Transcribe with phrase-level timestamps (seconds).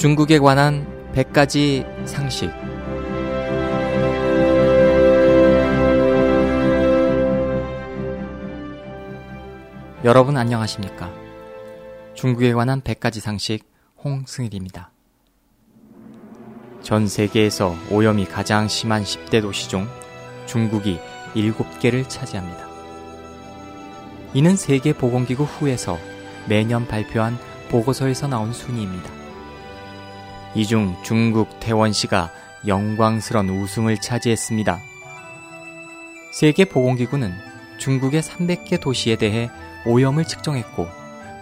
[0.00, 2.50] 중국에 관한 100가지 상식.
[10.02, 11.12] 여러분 안녕하십니까?
[12.14, 13.70] 중국에 관한 100가지 상식
[14.02, 14.90] 홍승일입니다.
[16.80, 19.86] 전 세계에서 오염이 가장 심한 10대 도시 중
[20.46, 20.98] 중국이
[21.34, 22.68] 7개를 차지합니다.
[24.34, 25.98] 이는 세계보건기구 후에서
[26.48, 29.10] 매년 발표한 보고서에서 나온 순위입니다.
[30.54, 32.30] 이 중 중국 태원시가
[32.66, 34.80] 영광스런 우승을 차지했습니다.
[36.32, 37.32] 세계보건기구는
[37.78, 39.50] 중국의 300개 도시에 대해
[39.86, 40.88] 오염을 측정했고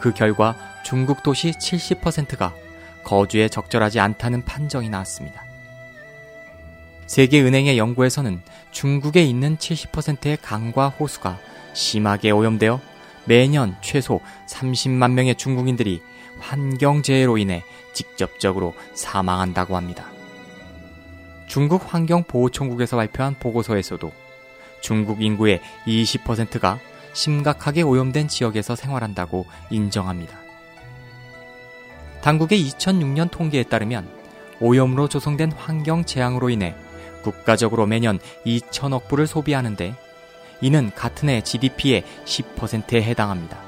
[0.01, 2.55] 그 결과 중국 도시 70%가
[3.05, 5.48] 거주에 적절하지 않다는 판정이 나왔습니다.
[7.09, 11.39] 세계은행의 연구에서는 중국에 있는 70%의 강과 호수가
[11.73, 12.81] 심하게 오염되어
[13.25, 16.03] 매년 최소 30만 명의 중국인들이
[16.39, 20.05] 환경재해로 인해 직접적으로 사망한다고 합니다.
[21.47, 24.13] 중국 환경보호총국에서 발표한 보고서에서도
[24.83, 26.79] 중국 인구의 20%가
[27.15, 30.39] 심각하게 오염된 지역에서 생활한다고 인정합니다.
[32.21, 34.09] 당국의 2006년 통계에 따르면
[34.61, 36.75] 오염으로 조성된 환경 재앙으로 인해
[37.31, 39.95] 국가적으로 매년 2천억 불을 소비하는데
[40.61, 43.59] 이는 같은 해 GDP의 10%에 해당합니다.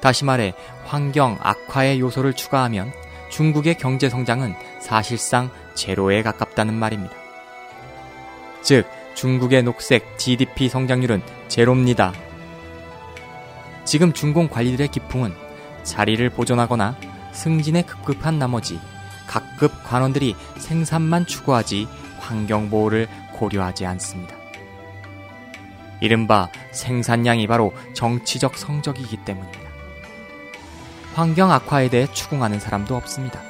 [0.00, 2.92] 다시 말해 환경 악화의 요소를 추가하면
[3.30, 7.14] 중국의 경제 성장은 사실상 제로에 가깝다는 말입니다.
[8.62, 12.12] 즉, 중국의 녹색 GDP 성장률은 제로입니다.
[13.84, 15.34] 지금 중공 관리들의 기풍은
[15.84, 16.96] 자리를 보존하거나
[17.32, 18.80] 승진에 급급한 나머지
[19.26, 21.88] 각급 관원들이 생산만 추구하지
[22.24, 24.34] 환경 보호를 고려하지 않습니다.
[26.00, 29.60] 이른바 생산량이 바로 정치적 성적이기 때문입니다.
[31.14, 33.40] 환경 악화에 대해 추궁하는 사람도 없습니다.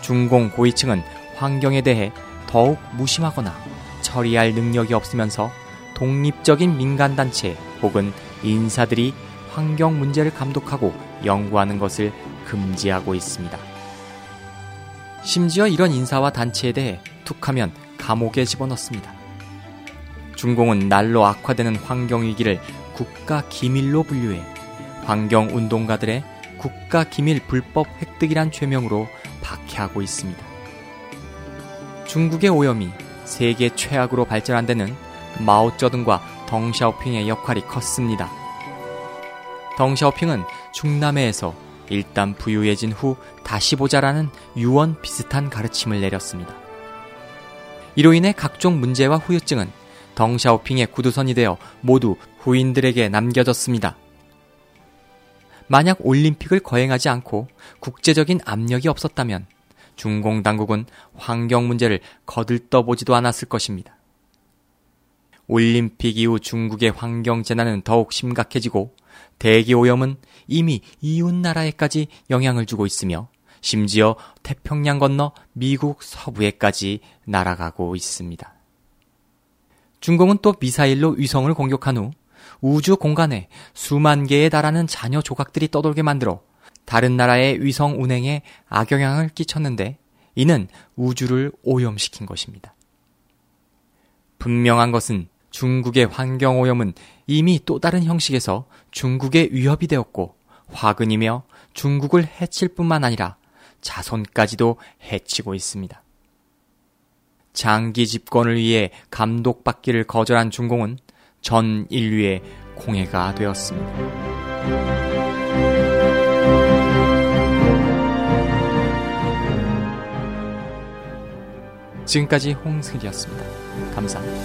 [0.00, 1.02] 중공 고위층은
[1.36, 2.12] 환경에 대해
[2.46, 3.54] 더욱 무심하거나
[4.00, 5.50] 처리할 능력이 없으면서
[5.94, 9.14] 독립적인 민간단체 혹은 인사들이
[9.52, 10.94] 환경 문제를 감독하고
[11.24, 12.12] 연구하는 것을
[12.44, 13.58] 금지하고 있습니다.
[15.22, 19.12] 심지어 이런 인사와 단체에 대해 툭하면 감옥에 집어넣습니다.
[20.36, 22.60] 중공은 날로 악화되는 환경위기를
[22.94, 24.42] 국가 기밀로 분류해
[25.04, 26.24] 환경 운동가들의
[26.58, 29.08] 국가 기밀 불법 획득이란 죄명으로
[29.42, 30.42] 박해하고 있습니다.
[32.06, 32.90] 중국의 오염이
[33.24, 34.94] 세계 최악으로 발전한 데는
[35.40, 38.30] 마오쩌둥과 덩샤오핑의 역할이 컸습니다.
[39.76, 41.54] 덩샤오핑은 중남해에서
[41.90, 46.65] 일단 부유해진 후 다시 보자라는 유언 비슷한 가르침을 내렸습니다.
[47.96, 49.70] 이로 인해 각종 문제와 후유증은
[50.14, 53.96] 덩샤오핑의 구두선이 되어 모두 후인들에게 남겨졌습니다.
[55.66, 57.48] 만약 올림픽을 거행하지 않고
[57.80, 59.46] 국제적인 압력이 없었다면
[59.96, 60.84] 중공 당국은
[61.14, 63.96] 환경 문제를 거들떠보지도 않았을 것입니다.
[65.48, 68.94] 올림픽 이후 중국의 환경 재난은 더욱 심각해지고
[69.38, 70.16] 대기 오염은
[70.48, 73.28] 이미 이웃 나라에까지 영향을 주고 있으며
[73.60, 78.54] 심지어 태평양 건너 미국 서부에까지 날아가고 있습니다.
[80.00, 82.10] 중공은 또 미사일로 위성을 공격한 후
[82.60, 86.42] 우주 공간에 수만 개에 달하는 잔여 조각들이 떠돌게 만들어
[86.84, 89.98] 다른 나라의 위성 운행에 악영향을 끼쳤는데
[90.34, 92.74] 이는 우주를 오염시킨 것입니다.
[94.38, 96.92] 분명한 것은 중국의 환경 오염은
[97.26, 100.36] 이미 또 다른 형식에서 중국의 위협이 되었고
[100.72, 103.36] 화근이며 중국을 해칠 뿐만 아니라
[103.86, 106.02] 자손까지도 해치고 있습니다.
[107.52, 110.98] 장기 집권을 위해 감독받기를 거절한 중공은
[111.40, 112.42] 전 인류의
[112.74, 113.86] 공해가 되었습니다.
[122.04, 123.44] 지금까지 홍승일이었습니다.
[123.94, 124.36] 감사합니다.